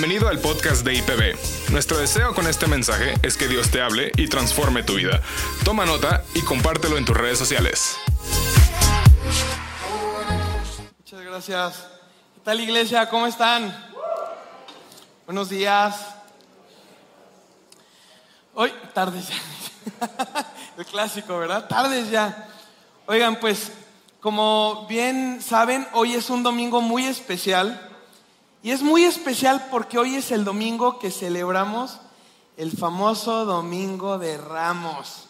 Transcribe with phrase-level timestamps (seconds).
[0.00, 1.72] Bienvenido al podcast de IPB.
[1.72, 5.20] Nuestro deseo con este mensaje es que Dios te hable y transforme tu vida.
[5.64, 7.98] Toma nota y compártelo en tus redes sociales.
[10.98, 11.88] Muchas gracias.
[12.32, 13.08] ¿Qué tal iglesia?
[13.10, 13.76] ¿Cómo están?
[15.26, 15.96] Buenos días.
[18.54, 20.46] Hoy, tardes ya.
[20.78, 21.66] El clásico, ¿verdad?
[21.66, 22.48] Tardes ya.
[23.06, 23.72] Oigan, pues,
[24.20, 27.87] como bien saben, hoy es un domingo muy especial.
[28.62, 32.00] Y es muy especial porque hoy es el domingo que celebramos
[32.56, 35.28] el famoso Domingo de Ramos.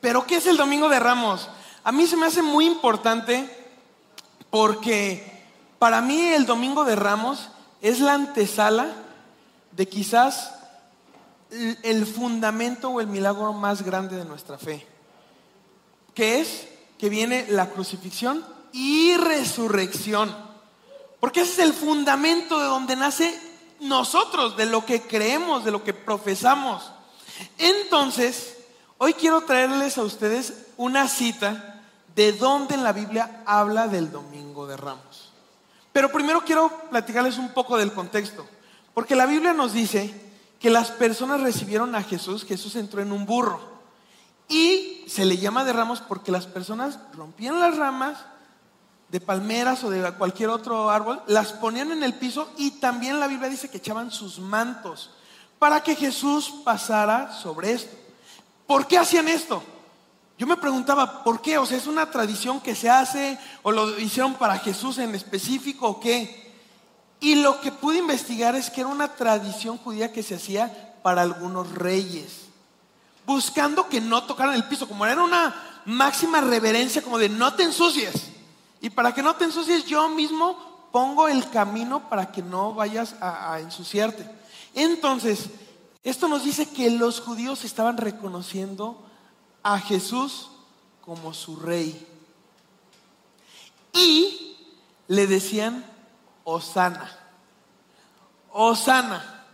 [0.00, 1.50] ¿Pero qué es el Domingo de Ramos?
[1.84, 3.48] A mí se me hace muy importante
[4.48, 5.44] porque
[5.78, 7.50] para mí el Domingo de Ramos
[7.82, 8.92] es la antesala
[9.72, 10.54] de quizás
[11.50, 14.86] el fundamento o el milagro más grande de nuestra fe,
[16.14, 16.66] que es
[16.98, 20.34] que viene la crucifixión y resurrección.
[21.22, 23.32] Porque ese es el fundamento de donde nace
[23.78, 26.90] nosotros, de lo que creemos, de lo que profesamos.
[27.58, 28.56] Entonces,
[28.98, 31.80] hoy quiero traerles a ustedes una cita
[32.16, 35.30] de donde en la Biblia habla del Domingo de Ramos.
[35.92, 38.44] Pero primero quiero platicarles un poco del contexto,
[38.92, 40.12] porque la Biblia nos dice
[40.58, 43.60] que las personas recibieron a Jesús, Jesús entró en un burro
[44.48, 48.18] y se le llama de ramos porque las personas rompían las ramas
[49.12, 53.26] de palmeras o de cualquier otro árbol, las ponían en el piso y también la
[53.26, 55.10] Biblia dice que echaban sus mantos
[55.58, 57.94] para que Jesús pasara sobre esto.
[58.66, 59.62] ¿Por qué hacían esto?
[60.38, 61.58] Yo me preguntaba, ¿por qué?
[61.58, 65.88] O sea, ¿es una tradición que se hace o lo hicieron para Jesús en específico
[65.88, 66.50] o qué?
[67.20, 71.20] Y lo que pude investigar es que era una tradición judía que se hacía para
[71.20, 72.46] algunos reyes,
[73.26, 77.64] buscando que no tocaran el piso, como era una máxima reverencia, como de no te
[77.64, 78.31] ensucies.
[78.82, 83.14] Y para que no te ensucies, yo mismo pongo el camino para que no vayas
[83.20, 84.28] a, ensuciarte.
[84.74, 85.46] Entonces,
[86.02, 89.00] esto nos dice que los judíos estaban reconociendo
[89.62, 90.50] a Jesús
[91.00, 92.08] como su rey.
[93.92, 94.56] Y
[95.06, 95.86] le decían,
[96.42, 97.08] Osana.
[98.50, 99.44] Osana.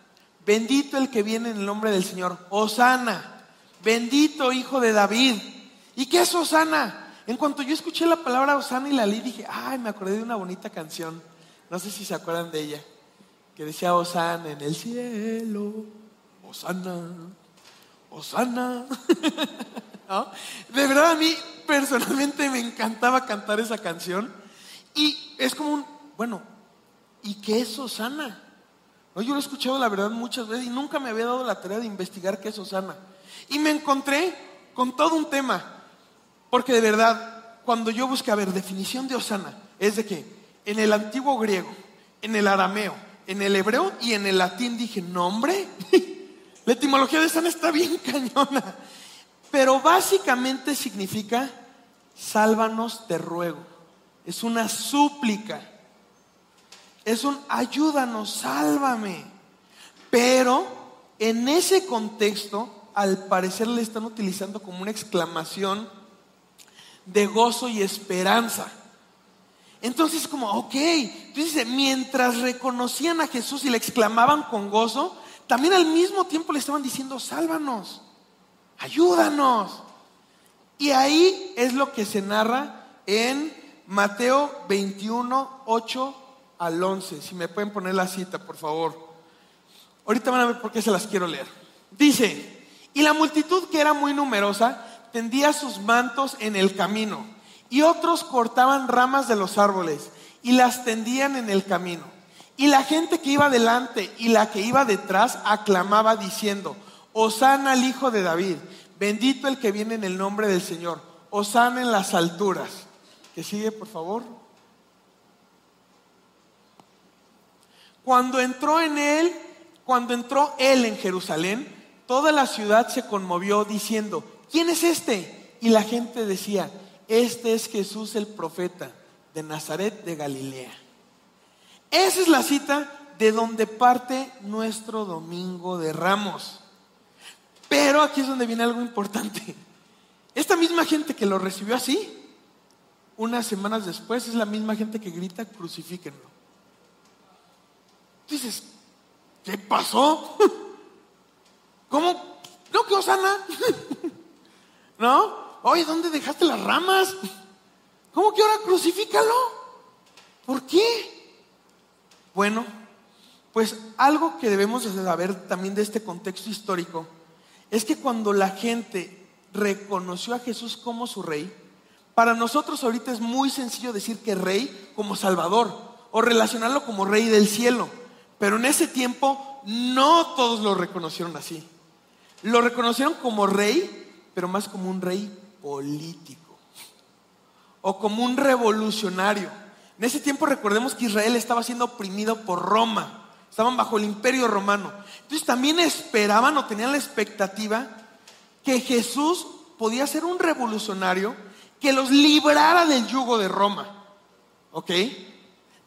[0.47, 2.39] Bendito el que viene en el nombre del Señor.
[2.49, 3.45] Osana.
[3.85, 5.35] Bendito hijo de David.
[5.97, 7.08] ¿Y qué es Osana?
[7.29, 10.23] En cuanto yo escuché la palabra Osana y la leí, dije, ay, me acordé de
[10.23, 11.23] una bonita canción.
[11.69, 12.83] No sé si se acuerdan de ella.
[13.55, 15.85] Que decía Osana en el cielo.
[16.49, 17.03] Osana.
[18.09, 18.87] Osana.
[20.71, 24.33] De verdad a mí personalmente me encantaba cantar esa canción.
[24.95, 26.41] Y es como un, bueno,
[27.23, 28.43] ¿y qué es Osana?
[29.17, 31.79] Yo lo he escuchado la verdad muchas veces y nunca me había dado la tarea
[31.79, 32.97] de investigar qué es Osana.
[33.51, 34.35] Y me encontré
[34.73, 35.75] con todo un tema.
[36.51, 40.25] Porque de verdad, cuando yo busqué a ver definición de Osana, es de que
[40.65, 41.69] en el antiguo griego,
[42.23, 42.95] en el arameo,
[43.27, 45.69] en el hebreo y en el latín dije, no hombre,
[46.65, 48.77] la etimología de Osana está bien cañona.
[49.51, 51.51] Pero básicamente significa,
[52.15, 53.59] sálvanos, te ruego.
[54.25, 55.61] Es una súplica.
[57.05, 59.25] Es un ayúdanos, sálvame.
[60.11, 60.67] Pero
[61.19, 65.89] en ese contexto, al parecer le están utilizando como una exclamación
[67.13, 68.71] de gozo y esperanza.
[69.81, 70.75] Entonces, como, ok,
[71.35, 75.17] dice, mientras reconocían a Jesús y le exclamaban con gozo,
[75.47, 78.03] también al mismo tiempo le estaban diciendo, sálvanos,
[78.79, 79.83] ayúdanos.
[80.79, 83.53] Y ahí es lo que se narra en
[83.87, 86.15] Mateo 21, 8
[86.59, 87.23] al 11.
[87.23, 89.09] Si me pueden poner la cita, por favor.
[90.07, 91.47] Ahorita van a ver por qué se las quiero leer.
[91.91, 97.25] Dice, y la multitud que era muy numerosa tendía sus mantos en el camino
[97.71, 100.11] y otros cortaban ramas de los árboles
[100.43, 102.05] y las tendían en el camino.
[102.57, 106.77] Y la gente que iba delante y la que iba detrás aclamaba diciendo,
[107.13, 108.57] Osana al Hijo de David,
[108.99, 112.87] bendito el que viene en el nombre del Señor, Osana en las alturas.
[113.35, 114.25] Que sigue, por favor.
[118.05, 119.33] Cuando entró en él,
[119.85, 121.73] cuando entró él en Jerusalén,
[122.07, 125.57] toda la ciudad se conmovió diciendo, ¿quién es este?
[125.61, 126.71] Y la gente decía,
[127.09, 128.93] este es Jesús el profeta
[129.35, 130.73] de Nazaret de Galilea.
[131.91, 136.61] Esa es la cita de donde parte nuestro domingo de ramos.
[137.69, 139.55] Pero aquí es donde viene algo importante.
[140.35, 142.15] Esta misma gente que lo recibió así,
[143.17, 146.29] unas semanas después es la misma gente que grita, crucifíquenlo.
[148.29, 148.63] Dices,
[149.45, 150.37] ¿qué pasó?
[151.89, 152.13] ¿Cómo?
[152.73, 153.39] No, que Osana.
[154.99, 155.49] ¿No?
[155.63, 157.15] Oye, ¿dónde dejaste las ramas?
[158.13, 159.35] ¿Cómo que ahora crucifícalo?
[160.45, 161.37] ¿Por qué?
[162.35, 162.65] Bueno,
[163.53, 167.07] Pues algo que debemos de saber también de este contexto histórico
[167.71, 171.53] es que cuando la gente reconoció a Jesús como su rey,
[172.15, 175.73] para nosotros ahorita es muy sencillo decir que rey como salvador
[176.11, 177.89] o relacionarlo como rey del cielo,
[178.39, 181.67] pero en ese tiempo no todos lo reconocieron así.
[182.43, 184.08] Lo reconocieron como rey,
[184.39, 186.57] pero más como un rey político
[187.81, 189.51] o como un revolucionario.
[189.99, 194.47] En ese tiempo recordemos que Israel estaba siendo oprimido por Roma, estaban bajo el imperio
[194.47, 194.93] romano.
[195.23, 197.89] Entonces también esperaban o tenían la expectativa
[198.63, 199.45] que Jesús
[199.77, 201.35] podía ser un revolucionario
[201.81, 204.05] que los librara del yugo de Roma.
[204.71, 204.93] ¿Ok?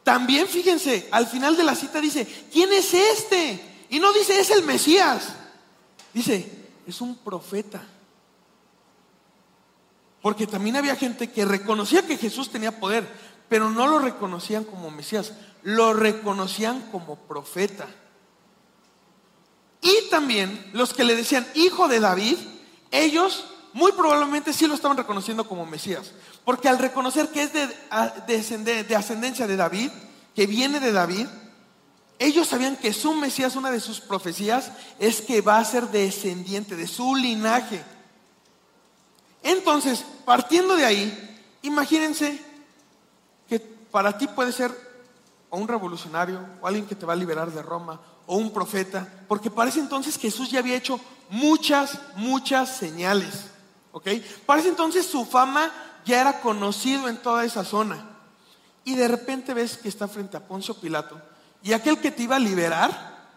[0.03, 3.85] También fíjense, al final de la cita dice, ¿quién es este?
[3.89, 5.35] Y no dice, es el Mesías.
[6.13, 6.51] Dice,
[6.85, 7.81] es un profeta.
[10.21, 13.07] Porque también había gente que reconocía que Jesús tenía poder,
[13.49, 15.33] pero no lo reconocían como Mesías,
[15.63, 17.87] lo reconocían como profeta.
[19.81, 22.37] Y también los que le decían hijo de David,
[22.91, 26.11] ellos muy probablemente sí lo estaban reconociendo como Mesías.
[26.45, 29.89] Porque al reconocer que es de, de ascendencia de David,
[30.35, 31.27] que viene de David,
[32.19, 36.75] ellos sabían que su Mesías, una de sus profecías, es que va a ser descendiente
[36.75, 37.83] de su linaje.
[39.43, 42.43] Entonces, partiendo de ahí, imagínense
[43.47, 44.71] que para ti puede ser
[45.49, 49.07] o un revolucionario, o alguien que te va a liberar de Roma, o un profeta,
[49.27, 50.99] porque parece entonces Jesús ya había hecho
[51.29, 53.47] muchas, muchas señales.
[53.91, 54.07] ¿Ok?
[54.45, 55.69] Para entonces su fama
[56.05, 58.07] ya era conocido en toda esa zona.
[58.85, 61.21] Y de repente ves que está frente a Poncio Pilato
[61.63, 63.29] y aquel que te iba a liberar,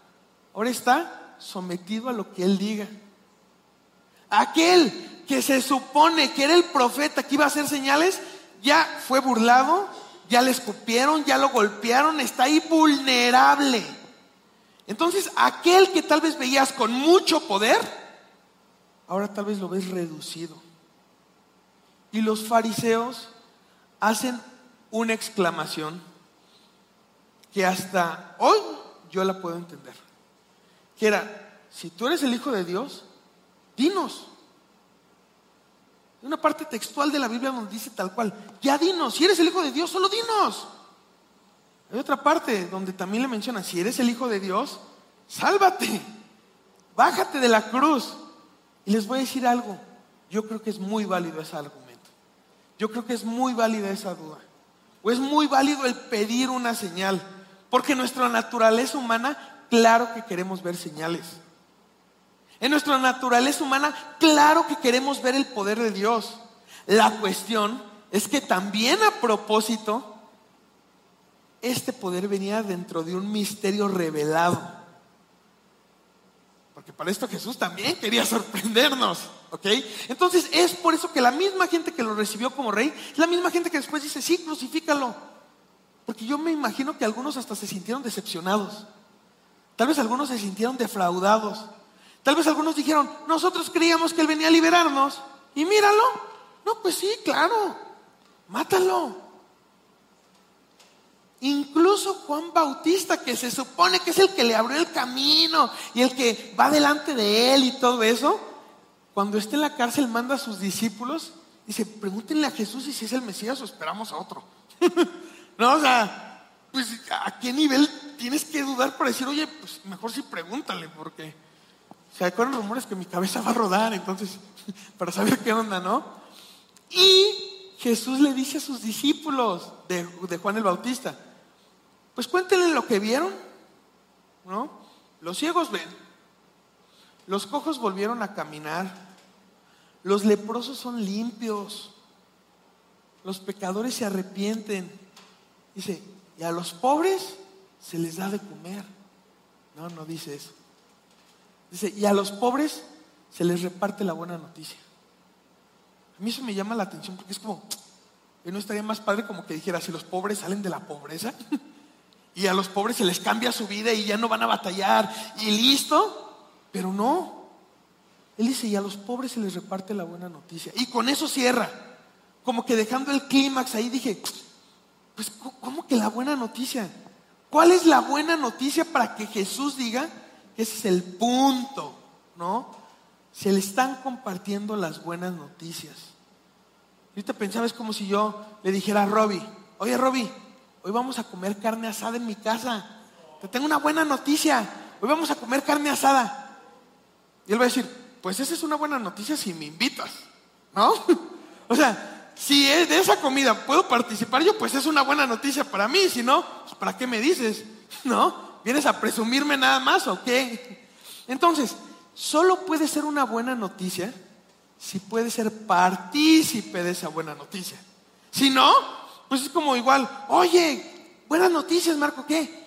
[0.53, 2.87] ahora está sometido a lo que él diga.
[4.29, 8.19] Aquel que se supone que era el profeta que iba a hacer señales,
[8.61, 9.87] ya fue burlado,
[10.29, 13.83] ya le escupieron, ya lo golpearon, está ahí vulnerable.
[14.87, 17.77] Entonces, aquel que tal vez veías con mucho poder,
[19.07, 20.55] ahora tal vez lo ves reducido.
[22.11, 23.29] Y los fariseos
[23.99, 24.39] hacen
[24.91, 26.01] una exclamación
[27.51, 28.59] que hasta hoy
[29.11, 29.95] yo la puedo entender.
[30.97, 33.03] Que era, si tú eres el Hijo de Dios,
[33.75, 34.27] dinos.
[36.25, 39.47] Una parte textual de la Biblia donde dice tal cual, ya dinos, si eres el
[39.47, 40.67] Hijo de Dios, solo dinos.
[41.91, 44.79] Hay otra parte donde también le menciona, si eres el Hijo de Dios,
[45.27, 46.01] sálvate,
[46.95, 48.15] bájate de la cruz.
[48.85, 49.77] Y les voy a decir algo,
[50.31, 52.09] yo creo que es muy válido ese argumento.
[52.79, 54.39] Yo creo que es muy válida esa duda.
[55.03, 57.21] O es muy válido el pedir una señal.
[57.69, 61.37] Porque nuestra naturaleza humana, claro que queremos ver señales.
[62.59, 66.35] En nuestra naturaleza humana, claro que queremos ver el poder de Dios.
[66.87, 67.81] La cuestión
[68.11, 70.15] es que también a propósito,
[71.61, 74.75] este poder venía dentro de un misterio revelado.
[76.73, 79.19] Porque para esto Jesús también quería sorprendernos,
[79.49, 79.65] ¿ok?
[80.09, 83.27] Entonces es por eso que la misma gente que lo recibió como rey, es la
[83.27, 85.15] misma gente que después dice, sí, crucifícalo.
[86.05, 88.85] Porque yo me imagino que algunos hasta se sintieron decepcionados.
[89.75, 91.65] Tal vez algunos se sintieron defraudados.
[92.25, 95.21] Tal vez algunos dijeron, nosotros creíamos que Él venía a liberarnos.
[95.53, 96.01] Y míralo.
[96.65, 97.77] No, pues sí, claro.
[98.47, 99.15] Mátalo.
[101.41, 106.01] Incluso Juan Bautista, que se supone que es el que le abrió el camino y
[106.01, 108.39] el que va delante de él y todo eso,
[109.13, 111.33] cuando esté en la cárcel manda a sus discípulos
[111.65, 114.43] y dice, pregúntenle a Jesús si es el Mesías o esperamos a otro.
[115.59, 120.11] no, o sea, pues a qué nivel tienes que dudar para decir, oye, pues mejor
[120.11, 121.44] sí pregúntale, porque
[122.17, 124.37] se acuerdan rumores que mi cabeza va a rodar, entonces,
[124.97, 126.03] para saber qué onda, ¿no?
[126.89, 130.05] Y Jesús le dice a sus discípulos de,
[130.37, 131.17] Juan el Bautista,
[132.13, 133.33] pues cuéntenle lo que vieron,
[134.45, 134.69] ¿no?
[135.19, 135.89] Los ciegos ven,
[137.27, 138.89] los cojos volvieron a caminar,
[140.03, 141.91] los leprosos son limpios,
[143.25, 144.89] los pecadores se arrepienten.
[145.73, 146.01] Dice,
[146.37, 147.35] y a los pobres
[147.81, 148.85] se les da de comer.
[149.75, 150.51] No, no dice eso.
[151.75, 152.83] Dice, y a los pobres
[153.29, 154.77] se les reparte la buena noticia.
[156.17, 157.63] A mí eso me llama la atención porque es como,
[158.45, 161.33] no estaría más padre como que dijera, si los pobres salen de la pobreza
[162.33, 165.13] y a los pobres se les cambia su vida y ya no van a batallar
[165.41, 167.43] y listo, pero no.
[168.37, 170.71] Él dice, y a los pobres se les reparte la buena noticia.
[170.77, 171.69] Y con eso cierra,
[172.45, 174.23] como que dejando el clímax ahí, dije,
[175.13, 175.29] pues
[175.59, 176.89] ¿cómo que la buena noticia?
[177.49, 180.09] ¿Cuál es la buena noticia para que Jesús diga
[180.57, 181.93] ese es el punto?
[182.37, 182.85] ¿No?
[183.35, 185.93] se le están compartiendo las buenas noticias.
[187.09, 189.45] Ahorita pensaba, es como si yo le dijera a Robbie,
[189.77, 190.31] oye Robbie,
[190.83, 193.01] hoy vamos a comer carne asada en mi casa.
[193.41, 194.67] te tengo una buena noticia.
[195.01, 196.59] Hoy vamos a comer carne asada.
[197.45, 197.85] Y él va a decir,
[198.21, 200.11] pues esa es una buena noticia si me invitas,
[200.73, 200.93] ¿no?
[201.67, 205.89] o sea, si de esa comida puedo participar yo, pues es una buena noticia para
[205.89, 206.07] mí.
[206.07, 207.65] Si no, pues ¿para qué me dices?
[208.05, 208.54] ¿No?
[208.65, 210.87] ¿Vienes a presumirme nada más o qué?
[211.27, 211.75] Entonces,
[212.15, 214.11] solo puede ser una buena noticia
[214.79, 217.77] si puede ser partícipe de esa buena noticia.
[218.31, 218.73] Si no,
[219.29, 220.83] pues es como igual, oye,
[221.27, 222.65] buenas noticias, Marco, ¿qué?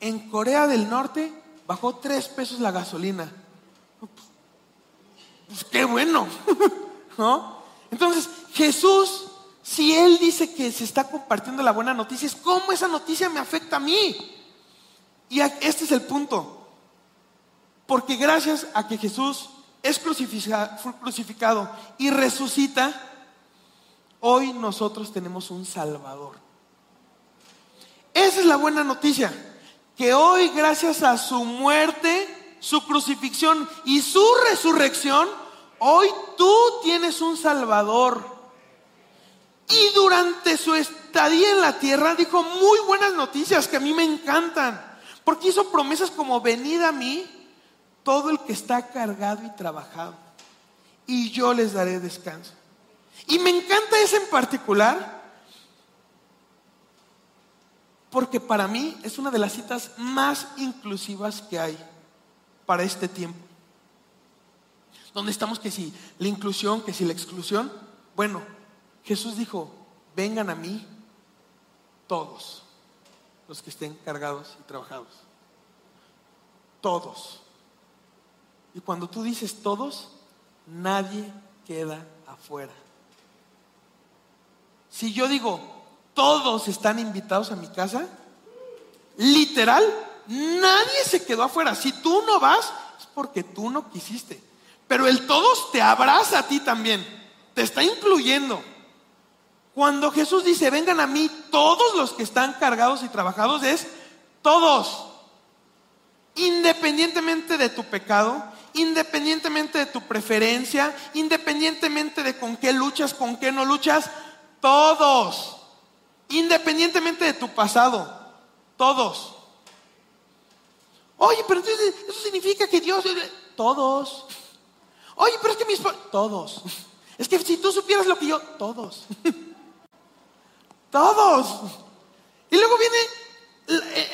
[0.00, 1.32] En Corea del Norte
[1.64, 3.32] bajó tres pesos la gasolina.
[5.46, 6.26] Pues qué bueno,
[7.16, 7.62] ¿no?
[7.92, 9.25] Entonces, Jesús,
[9.66, 13.40] si Él dice que se está compartiendo la buena noticia, es cómo esa noticia me
[13.40, 14.16] afecta a mí.
[15.28, 16.68] Y este es el punto.
[17.84, 19.48] Porque gracias a que Jesús
[19.82, 22.94] es crucificado y resucita,
[24.20, 26.36] hoy nosotros tenemos un Salvador.
[28.14, 29.32] Esa es la buena noticia,
[29.96, 35.28] que hoy gracias a su muerte, su crucifixión y su resurrección,
[35.80, 36.06] hoy
[36.38, 36.54] tú
[36.84, 38.35] tienes un Salvador.
[39.68, 44.04] Y durante su estadía en la tierra dijo muy buenas noticias que a mí me
[44.04, 44.80] encantan,
[45.24, 47.26] porque hizo promesas como venid a mí
[48.04, 50.14] todo el que está cargado y trabajado,
[51.06, 52.52] y yo les daré descanso.
[53.26, 55.16] Y me encanta ese en particular,
[58.10, 61.76] porque para mí es una de las citas más inclusivas que hay
[62.64, 63.38] para este tiempo.
[65.12, 67.72] Donde estamos que si la inclusión, que si la exclusión.
[68.14, 68.42] Bueno,
[69.06, 69.70] Jesús dijo,
[70.16, 70.84] vengan a mí
[72.08, 72.62] todos
[73.46, 75.06] los que estén cargados y trabajados.
[76.80, 77.40] Todos.
[78.74, 80.08] Y cuando tú dices todos,
[80.66, 81.32] nadie
[81.66, 82.72] queda afuera.
[84.90, 85.60] Si yo digo,
[86.14, 88.08] todos están invitados a mi casa,
[89.18, 89.84] literal,
[90.26, 91.76] nadie se quedó afuera.
[91.76, 94.42] Si tú no vas, es porque tú no quisiste.
[94.88, 97.06] Pero el todos te abraza a ti también,
[97.54, 98.62] te está incluyendo.
[99.76, 103.86] Cuando Jesús dice, vengan a mí todos los que están cargados y trabajados, es
[104.40, 105.04] todos.
[106.34, 108.42] Independientemente de tu pecado,
[108.72, 114.08] independientemente de tu preferencia, independientemente de con qué luchas, con qué no luchas,
[114.62, 115.58] todos.
[116.30, 118.10] Independientemente de tu pasado,
[118.78, 119.34] todos.
[121.18, 123.04] Oye, pero entonces eso significa que Dios...
[123.56, 124.24] Todos.
[125.16, 125.80] Oye, pero es que mis...
[126.10, 126.62] Todos.
[127.18, 128.40] Es que si tú supieras lo que yo...
[128.40, 129.04] Todos.
[130.90, 131.72] Todos.
[132.50, 132.96] Y luego viene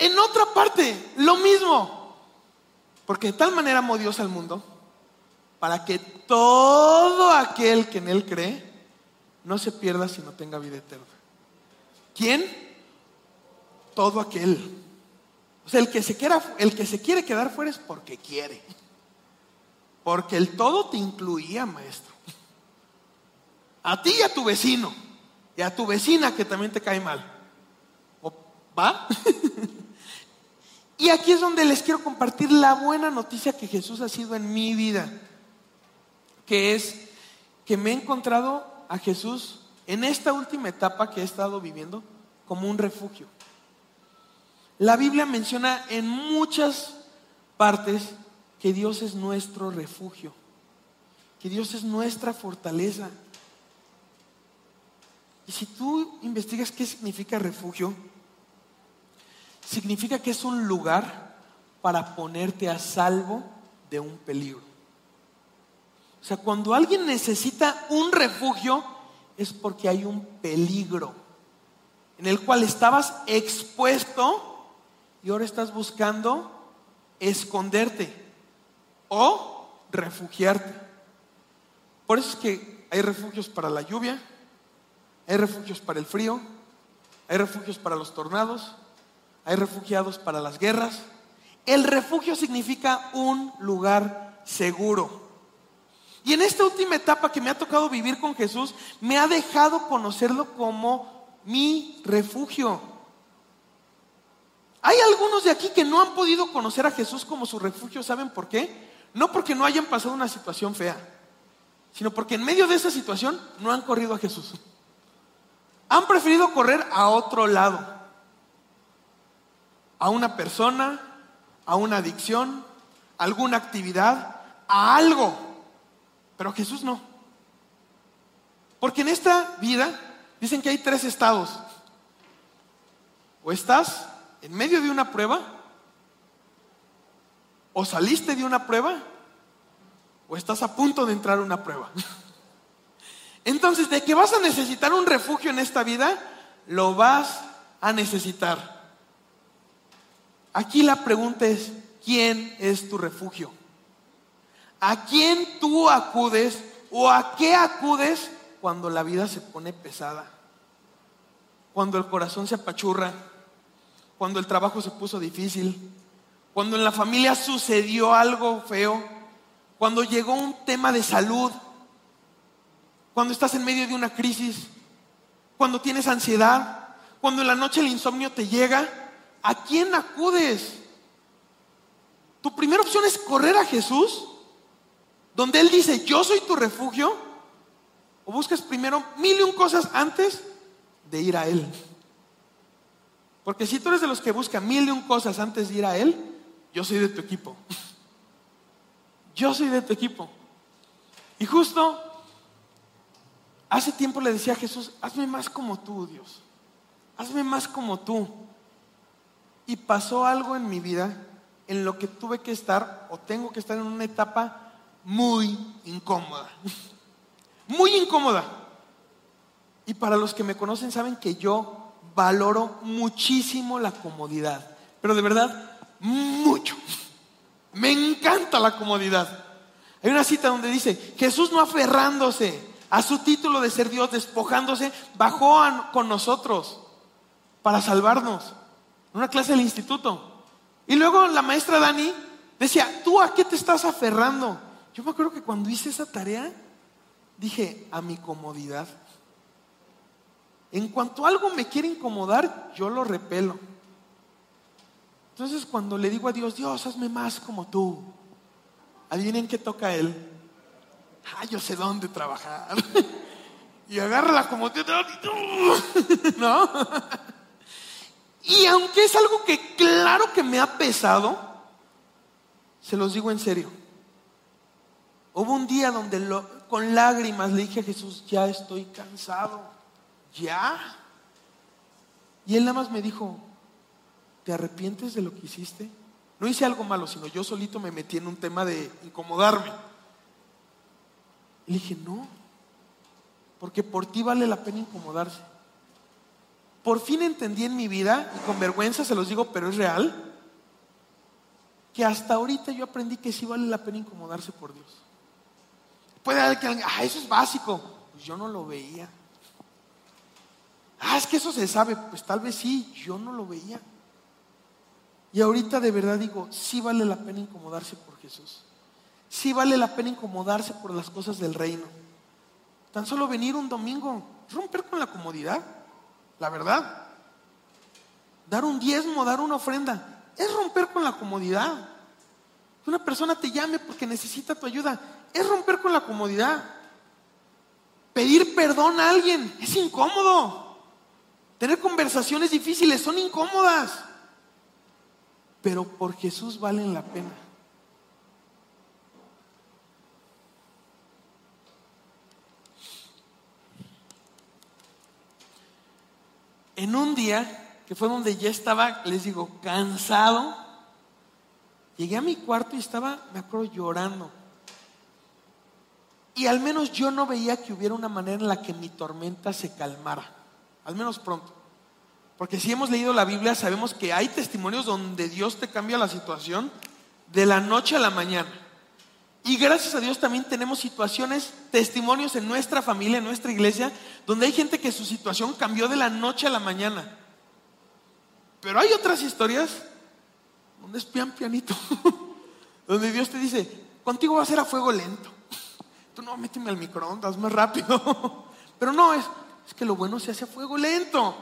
[0.00, 2.16] en otra parte lo mismo.
[3.06, 4.62] Porque de tal manera amó Dios al mundo
[5.58, 8.72] para que todo aquel que en Él cree
[9.44, 11.04] no se pierda sino tenga vida eterna.
[12.14, 12.44] ¿Quién?
[13.94, 14.78] Todo aquel.
[15.64, 18.60] O sea, el que se quiera, el que se quiere quedar fuera es porque quiere.
[20.02, 22.12] Porque el todo te incluía, maestro.
[23.84, 24.92] A ti y a tu vecino.
[25.56, 27.24] Y a tu vecina que también te cae mal.
[28.78, 29.06] ¿Va?
[31.02, 34.52] Y aquí es donde les quiero compartir la buena noticia que Jesús ha sido en
[34.52, 35.12] mi vida,
[36.46, 37.08] que es
[37.64, 42.04] que me he encontrado a Jesús en esta última etapa que he estado viviendo
[42.46, 43.26] como un refugio.
[44.78, 46.94] La Biblia menciona en muchas
[47.56, 48.10] partes
[48.60, 50.32] que Dios es nuestro refugio,
[51.40, 53.10] que Dios es nuestra fortaleza.
[55.46, 57.92] Y si tú investigas qué significa refugio,
[59.66, 61.36] significa que es un lugar
[61.80, 63.42] para ponerte a salvo
[63.90, 64.60] de un peligro.
[66.20, 68.84] O sea, cuando alguien necesita un refugio
[69.36, 71.12] es porque hay un peligro
[72.18, 74.68] en el cual estabas expuesto
[75.24, 76.50] y ahora estás buscando
[77.18, 78.14] esconderte
[79.08, 80.72] o refugiarte.
[82.06, 84.22] Por eso es que hay refugios para la lluvia,
[85.32, 86.42] hay refugios para el frío,
[87.26, 88.72] hay refugios para los tornados,
[89.46, 91.00] hay refugiados para las guerras.
[91.64, 95.22] El refugio significa un lugar seguro.
[96.22, 99.88] Y en esta última etapa que me ha tocado vivir con Jesús, me ha dejado
[99.88, 102.78] conocerlo como mi refugio.
[104.82, 108.28] Hay algunos de aquí que no han podido conocer a Jesús como su refugio, ¿saben
[108.28, 108.90] por qué?
[109.14, 110.96] No porque no hayan pasado una situación fea,
[111.94, 114.52] sino porque en medio de esa situación no han corrido a Jesús.
[115.92, 117.78] Han preferido correr a otro lado
[119.98, 120.98] a una persona,
[121.66, 122.64] a una adicción,
[123.18, 125.36] a alguna actividad, a algo.
[126.38, 126.98] Pero Jesús no.
[128.80, 130.00] Porque en esta vida
[130.40, 131.58] dicen que hay tres estados.
[133.44, 134.08] O estás
[134.40, 135.40] en medio de una prueba?
[137.74, 138.96] ¿O saliste de una prueba?
[140.26, 141.90] ¿O estás a punto de entrar a una prueba?
[143.44, 146.18] Entonces, de que vas a necesitar un refugio en esta vida,
[146.66, 147.40] lo vas
[147.80, 148.82] a necesitar.
[150.52, 151.72] Aquí la pregunta es,
[152.04, 153.50] ¿quién es tu refugio?
[154.80, 158.30] ¿A quién tú acudes o a qué acudes
[158.60, 160.30] cuando la vida se pone pesada?
[161.72, 163.12] Cuando el corazón se apachurra,
[164.18, 165.90] cuando el trabajo se puso difícil,
[166.54, 169.02] cuando en la familia sucedió algo feo,
[169.78, 171.50] cuando llegó un tema de salud,
[173.14, 174.66] cuando estás en medio de una crisis,
[175.56, 178.88] cuando tienes ansiedad, cuando en la noche el insomnio te llega,
[179.42, 180.78] ¿a quién acudes?
[182.40, 184.24] Tu primera opción es correr a Jesús,
[185.34, 187.14] donde Él dice, yo soy tu refugio,
[188.24, 190.42] o buscas primero mil y un cosas antes
[191.10, 191.66] de ir a Él.
[193.44, 195.86] Porque si tú eres de los que buscan mil y un cosas antes de ir
[195.86, 196.16] a Él,
[196.72, 197.56] yo soy de tu equipo.
[199.34, 200.28] Yo soy de tu equipo.
[201.38, 202.11] Y justo
[203.72, 206.42] hace tiempo le decía a Jesús, hazme más como tú, Dios.
[207.16, 208.28] Hazme más como tú.
[209.66, 211.26] Y pasó algo en mi vida
[211.66, 214.72] en lo que tuve que estar o tengo que estar en una etapa
[215.04, 216.50] muy incómoda.
[217.68, 218.44] Muy incómoda.
[219.86, 224.76] Y para los que me conocen saben que yo valoro muchísimo la comodidad.
[225.00, 226.76] Pero de verdad, mucho.
[227.72, 229.44] Me encanta la comodidad.
[230.02, 234.92] Hay una cita donde dice, Jesús no aferrándose a su título de ser Dios, despojándose,
[235.14, 235.62] bajó
[235.94, 236.78] con nosotros
[237.62, 238.52] para salvarnos.
[239.14, 240.44] En una clase del instituto.
[240.86, 242.12] Y luego la maestra Dani
[242.58, 244.60] decía, ¿tú a qué te estás aferrando?
[244.92, 246.52] Yo me acuerdo que cuando hice esa tarea,
[247.38, 248.86] dije, a mi comodidad.
[250.70, 253.58] En cuanto algo me quiere incomodar, yo lo repelo.
[255.30, 258.02] Entonces cuando le digo a Dios, Dios, hazme más como tú,
[259.08, 260.28] adivinen qué toca Él.
[261.24, 262.76] Ah, yo sé dónde trabajar.
[263.88, 266.70] y agarra la comodidad y ¿no?
[268.44, 271.38] Y aunque es algo que claro que me ha pesado,
[272.80, 273.70] se los digo en serio.
[275.34, 279.62] Hubo un día donde con lágrimas le dije a Jesús, ya estoy cansado,
[280.34, 280.78] ya.
[282.44, 283.38] Y él nada más me dijo,
[284.44, 285.88] ¿te arrepientes de lo que hiciste?
[286.40, 289.70] No hice algo malo, sino yo solito me metí en un tema de incomodarme.
[291.72, 292.28] Le dije, no,
[293.58, 295.40] porque por ti vale la pena incomodarse.
[296.84, 300.34] Por fin entendí en mi vida, y con vergüenza se los digo, pero es real,
[301.94, 304.86] que hasta ahorita yo aprendí que sí vale la pena incomodarse por Dios.
[306.22, 307.80] Puede haber que alguien, ah, eso es básico.
[308.12, 309.08] Pues yo no lo veía.
[311.00, 311.96] Ah, es que eso se sabe.
[311.96, 313.80] Pues tal vez sí, yo no lo veía.
[315.32, 318.62] Y ahorita de verdad digo, sí vale la pena incomodarse por Jesús.
[319.32, 321.84] Sí vale la pena incomodarse por las cosas del reino.
[322.92, 325.62] Tan solo venir un domingo, romper con la comodidad,
[326.38, 327.06] la verdad.
[328.50, 331.88] Dar un diezmo, dar una ofrenda, es romper con la comodidad.
[332.84, 335.00] Que una persona te llame porque necesita tu ayuda,
[335.32, 336.62] es romper con la comodidad.
[338.12, 340.76] Pedir perdón a alguien es incómodo.
[341.56, 344.12] Tener conversaciones difíciles son incómodas
[345.62, 347.30] pero por Jesús valen la pena.
[356.76, 360.56] En un día, que fue donde ya estaba, les digo, cansado,
[361.96, 364.30] llegué a mi cuarto y estaba, me acuerdo, llorando.
[366.34, 369.52] Y al menos yo no veía que hubiera una manera en la que mi tormenta
[369.52, 370.30] se calmara,
[370.84, 371.52] al menos pronto.
[372.38, 376.08] Porque si hemos leído la Biblia, sabemos que hay testimonios donde Dios te cambia la
[376.08, 376.72] situación
[377.30, 378.50] de la noche a la mañana.
[379.44, 383.90] Y gracias a Dios también tenemos situaciones, testimonios en nuestra familia, en nuestra iglesia,
[384.24, 387.18] donde hay gente que su situación cambió de la noche a la mañana.
[388.60, 389.82] Pero hay otras historias
[390.80, 391.74] donde es pian pianito,
[392.86, 393.68] donde Dios te dice,
[394.04, 395.30] contigo va a ser a fuego lento.
[396.14, 398.46] Tú no, méteme al microondas más rápido.
[398.78, 399.24] Pero no, es,
[399.66, 401.34] es que lo bueno se hace a fuego lento.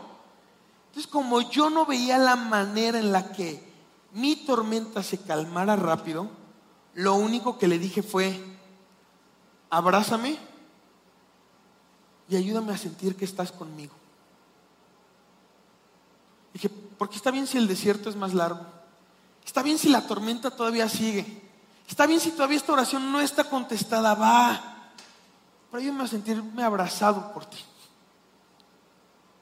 [0.86, 3.70] Entonces, como yo no veía la manera en la que
[4.12, 6.39] mi tormenta se calmara rápido,
[6.94, 8.40] lo único que le dije fue,
[9.70, 10.38] abrázame
[12.28, 13.94] y ayúdame a sentir que estás conmigo.
[16.52, 18.66] Dije, porque está bien si el desierto es más largo,
[19.44, 21.42] está bien si la tormenta todavía sigue,
[21.88, 24.92] está bien si todavía esta oración no está contestada, va,
[25.70, 27.58] pero ayúdame a sentirme abrazado por ti.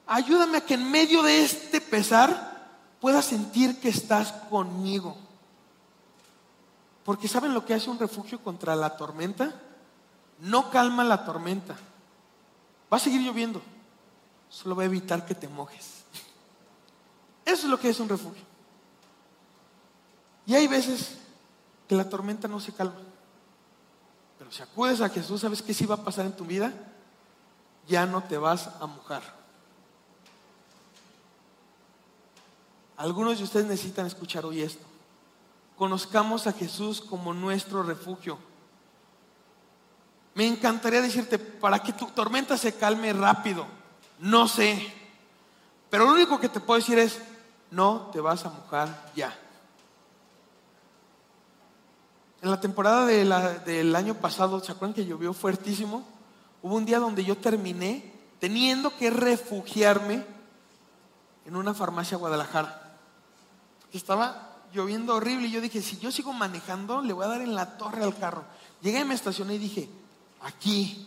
[0.07, 2.67] Ayúdame a que en medio de este pesar
[3.01, 5.17] puedas sentir que estás conmigo.
[7.09, 9.59] Porque ¿saben lo que hace un refugio contra la tormenta?
[10.41, 11.75] No calma la tormenta.
[12.93, 13.63] Va a seguir lloviendo.
[14.51, 16.05] Solo va a evitar que te mojes.
[17.47, 18.43] Eso es lo que es un refugio.
[20.45, 21.17] Y hay veces
[21.89, 23.01] que la tormenta no se calma.
[24.39, 26.75] Pero si acudes a Jesús, ¿sabes qué sí va a pasar en tu vida?
[27.87, 29.23] Ya no te vas a mojar.
[32.99, 34.88] Algunos de ustedes necesitan escuchar hoy esto.
[35.79, 38.37] Conozcamos a Jesús como nuestro refugio.
[40.35, 43.65] Me encantaría decirte, para que tu tormenta se calme rápido,
[44.19, 44.93] no sé.
[45.89, 47.21] Pero lo único que te puedo decir es,
[47.71, 49.37] no te vas a mojar ya.
[52.41, 56.07] En la temporada del año pasado, ¿se acuerdan que llovió fuertísimo?
[56.63, 60.25] Hubo un día donde yo terminé teniendo que refugiarme
[61.45, 62.97] en una farmacia Guadalajara.
[63.93, 67.55] Estaba lloviendo horrible y yo dije, si yo sigo manejando, le voy a dar en
[67.55, 68.45] la torre al carro.
[68.81, 69.89] Llegué, me estacioné y dije,
[70.43, 71.07] aquí.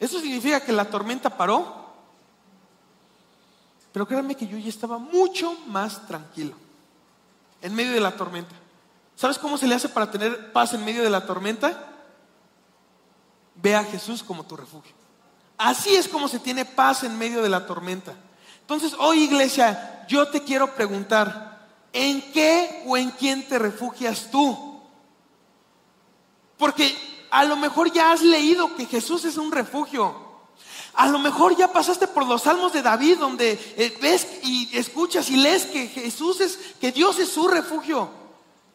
[0.00, 1.82] ¿Eso significa que la tormenta paró?
[3.92, 6.54] Pero créanme que yo ya estaba mucho más tranquilo
[7.60, 8.54] en medio de la tormenta.
[9.14, 11.88] ¿Sabes cómo se le hace para tener paz en medio de la tormenta?
[13.56, 14.92] Ve a Jesús como tu refugio.
[15.58, 18.14] Así es como se tiene paz en medio de la tormenta.
[18.60, 21.51] Entonces, hoy iglesia, yo te quiero preguntar,
[21.92, 24.80] ¿en qué o en quién te refugias tú?
[26.56, 26.96] Porque
[27.30, 30.14] a lo mejor ya has leído que Jesús es un refugio.
[30.94, 35.30] A lo mejor ya pasaste por los salmos de David donde eh, ves y escuchas
[35.30, 38.10] y lees que Jesús es, que Dios es su refugio.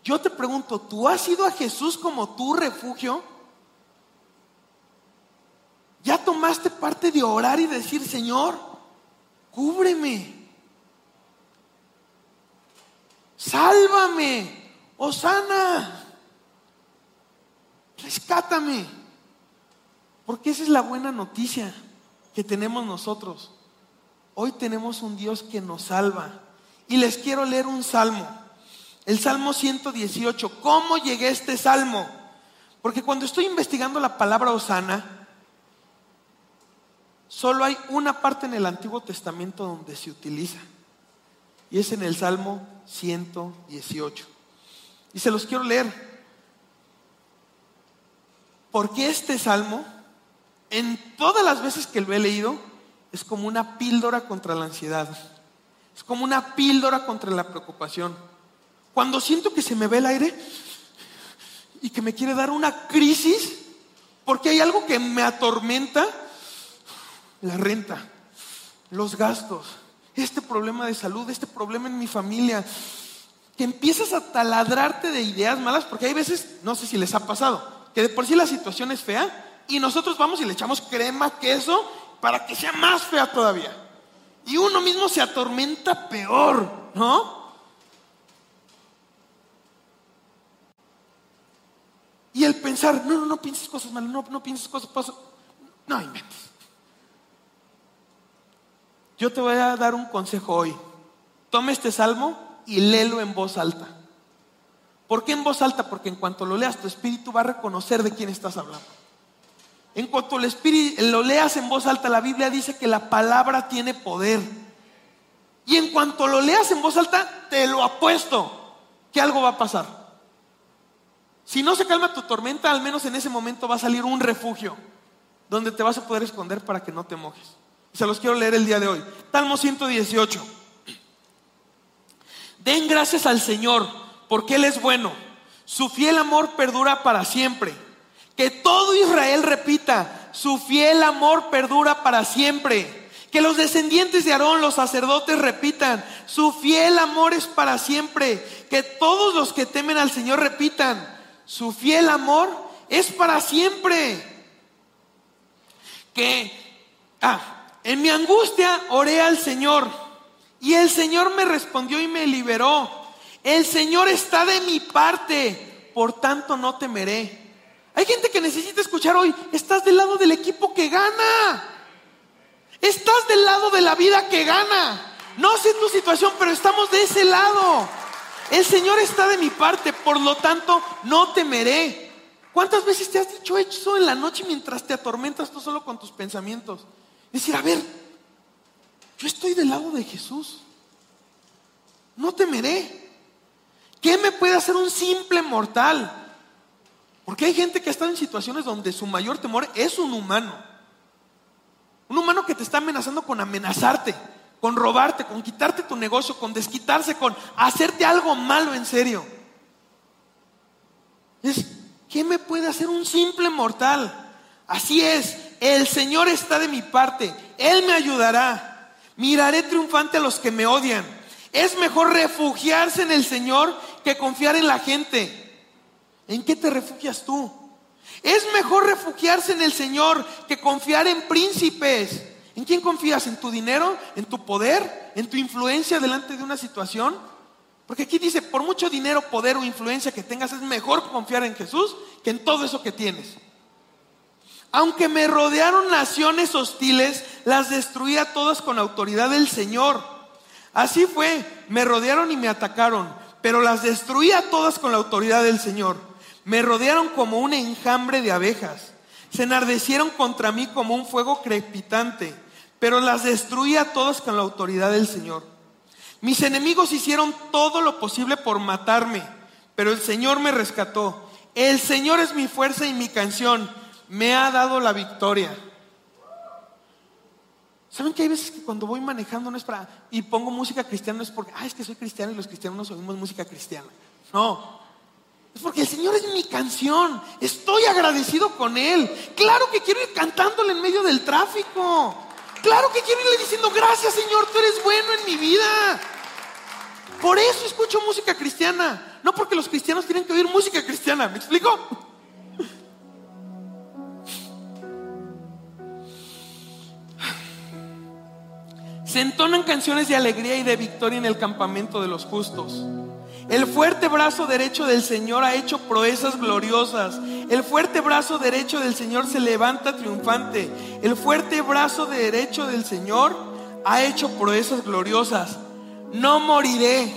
[0.03, 3.21] Yo te pregunto, ¿tú has ido a Jesús como tu refugio?
[6.03, 8.57] ¿Ya tomaste parte de orar y decir, Señor,
[9.51, 10.36] cúbreme?
[13.47, 16.03] Sálvame, Osana,
[17.97, 18.85] rescátame.
[20.25, 21.73] Porque esa es la buena noticia
[22.35, 23.51] que tenemos nosotros.
[24.35, 26.41] Hoy tenemos un Dios que nos salva.
[26.89, 28.27] Y les quiero leer un salmo.
[29.05, 30.61] El Salmo 118.
[30.61, 32.05] ¿Cómo llegué a este salmo?
[32.81, 35.25] Porque cuando estoy investigando la palabra Osana,
[37.29, 40.59] solo hay una parte en el Antiguo Testamento donde se utiliza.
[41.69, 44.25] Y es en el Salmo 118.
[45.13, 46.07] Y se los quiero leer.
[48.71, 49.85] Porque este salmo
[50.69, 52.59] en todas las veces que lo he leído,
[53.11, 55.07] es como una píldora contra la ansiedad.
[55.95, 58.15] Es como una píldora contra la preocupación.
[58.93, 60.35] Cuando siento que se me ve el aire
[61.81, 63.59] y que me quiere dar una crisis,
[64.25, 66.05] porque hay algo que me atormenta,
[67.41, 68.09] la renta,
[68.89, 69.67] los gastos,
[70.23, 72.65] este problema de salud, este problema en mi familia,
[73.57, 77.25] que empiezas a taladrarte de ideas malas, porque hay veces, no sé si les ha
[77.25, 80.81] pasado, que de por sí la situación es fea, y nosotros vamos y le echamos
[80.81, 81.83] crema, queso,
[82.21, 83.75] para que sea más fea todavía.
[84.45, 87.37] Y uno mismo se atormenta peor, ¿no?
[92.33, 95.15] Y el pensar, no, no, no pienses cosas malas, no, no pienses cosas, cosas
[95.87, 96.37] no inventes.
[99.17, 100.75] Yo te voy a dar un consejo hoy.
[101.49, 103.87] Toma este salmo y léelo en voz alta.
[105.07, 105.89] ¿Por qué en voz alta?
[105.89, 108.85] Porque en cuanto lo leas, tu espíritu va a reconocer de quién estás hablando.
[109.97, 113.67] En cuanto el Espíritu lo leas en voz alta, la Biblia dice que la palabra
[113.67, 114.39] tiene poder.
[115.65, 118.75] Y en cuanto lo leas en voz alta, te lo apuesto
[119.11, 119.87] que algo va a pasar.
[121.45, 124.19] Si no se calma tu tormenta, al menos en ese momento va a salir un
[124.19, 124.77] refugio
[125.49, 127.55] donde te vas a poder esconder para que no te mojes.
[127.97, 129.03] Se los quiero leer el día de hoy.
[129.31, 130.45] Salmo 118.
[132.59, 133.87] Den gracias al Señor
[134.29, 135.11] porque Él es bueno.
[135.65, 137.73] Su fiel amor perdura para siempre.
[138.35, 143.09] Que todo Israel repita, su fiel amor perdura para siempre.
[143.31, 148.45] Que los descendientes de Aarón, los sacerdotes, repitan, su fiel amor es para siempre.
[148.69, 152.47] Que todos los que temen al Señor repitan, su fiel amor
[152.89, 154.23] es para siempre.
[156.13, 156.51] Que,
[157.23, 157.56] ah,
[157.87, 159.87] en mi angustia oré al Señor
[160.59, 162.91] y el Señor me respondió y me liberó.
[163.45, 167.45] El Señor está de mi parte, por tanto no temeré.
[167.95, 171.63] Hay gente que necesita escuchar hoy, estás del lado del equipo que gana.
[172.81, 175.15] Estás del lado de la vida que gana.
[175.37, 177.87] No sé tu situación, pero estamos de ese lado.
[178.51, 182.11] El Señor está de mi parte, por lo tanto no temeré.
[182.51, 185.97] ¿Cuántas veces te has dicho eso en la noche mientras te atormentas tú solo con
[185.97, 186.85] tus pensamientos?
[187.37, 187.79] Decir, a ver,
[189.19, 190.57] yo estoy del lado de Jesús.
[192.15, 193.11] no temeré.
[194.01, 196.33] ¿Qué me puede hacer un simple mortal?
[197.25, 200.51] Porque hay gente que ha estado en situaciones donde su mayor temor es un humano.
[202.09, 204.15] Un humano que te está amenazando con amenazarte,
[204.59, 209.23] con robarte, con quitarte tu negocio, con desquitarse, con hacerte algo malo en serio.
[211.43, 211.67] Es,
[212.09, 214.33] ¿qué me puede hacer un simple mortal?
[214.65, 218.95] Así es, el Señor está de mi parte, Él me ayudará.
[219.15, 221.03] Miraré triunfante a los que me odian.
[221.51, 225.65] Es mejor refugiarse en el Señor que confiar en la gente.
[226.27, 227.51] ¿En qué te refugias tú?
[228.21, 232.21] Es mejor refugiarse en el Señor que confiar en príncipes.
[232.55, 233.25] ¿En quién confías?
[233.27, 233.97] ¿En tu dinero?
[234.15, 235.11] ¿En tu poder?
[235.15, 237.17] ¿En tu influencia delante de una situación?
[237.87, 241.55] Porque aquí dice, por mucho dinero, poder o influencia que tengas, es mejor confiar en
[241.55, 243.35] Jesús que en todo eso que tienes.
[244.77, 250.03] Aunque me rodearon naciones hostiles, las destruí a todas con autoridad del Señor.
[250.71, 253.11] Así fue, me rodearon y me atacaron,
[253.41, 255.97] pero las destruí a todas con la autoridad del Señor.
[256.45, 258.91] Me rodearon como un enjambre de abejas.
[259.33, 262.35] Se enardecieron contra mí como un fuego crepitante,
[262.77, 265.43] pero las destruí a todas con la autoridad del Señor.
[266.21, 269.23] Mis enemigos hicieron todo lo posible por matarme,
[269.73, 271.31] pero el Señor me rescató.
[271.55, 273.86] El Señor es mi fuerza y mi canción.
[274.09, 275.55] Me ha dado la victoria.
[277.89, 279.87] ¿Saben que hay veces que cuando voy manejando no es para...
[280.11, 282.89] y pongo música cristiana no es porque, ah, es que soy cristiano y los cristianos
[282.89, 283.87] no oímos música cristiana.
[284.31, 284.79] No,
[285.55, 287.19] es porque el Señor es mi canción.
[287.41, 289.09] Estoy agradecido con Él.
[289.35, 292.15] Claro que quiero ir cantándole en medio del tráfico.
[292.61, 295.99] Claro que quiero irle diciendo, gracias Señor, tú eres bueno en mi vida.
[297.19, 299.19] Por eso escucho música cristiana.
[299.23, 301.27] No porque los cristianos tienen que oír música cristiana.
[301.27, 302.06] ¿Me explico?
[309.07, 312.83] Se entonan canciones de alegría y de victoria en el campamento de los justos.
[313.47, 317.17] El fuerte brazo derecho del Señor ha hecho proezas gloriosas.
[317.49, 320.69] El fuerte brazo derecho del Señor se levanta triunfante.
[321.01, 323.33] El fuerte brazo derecho del Señor
[323.85, 325.57] ha hecho proezas gloriosas.
[326.11, 327.09] No moriré,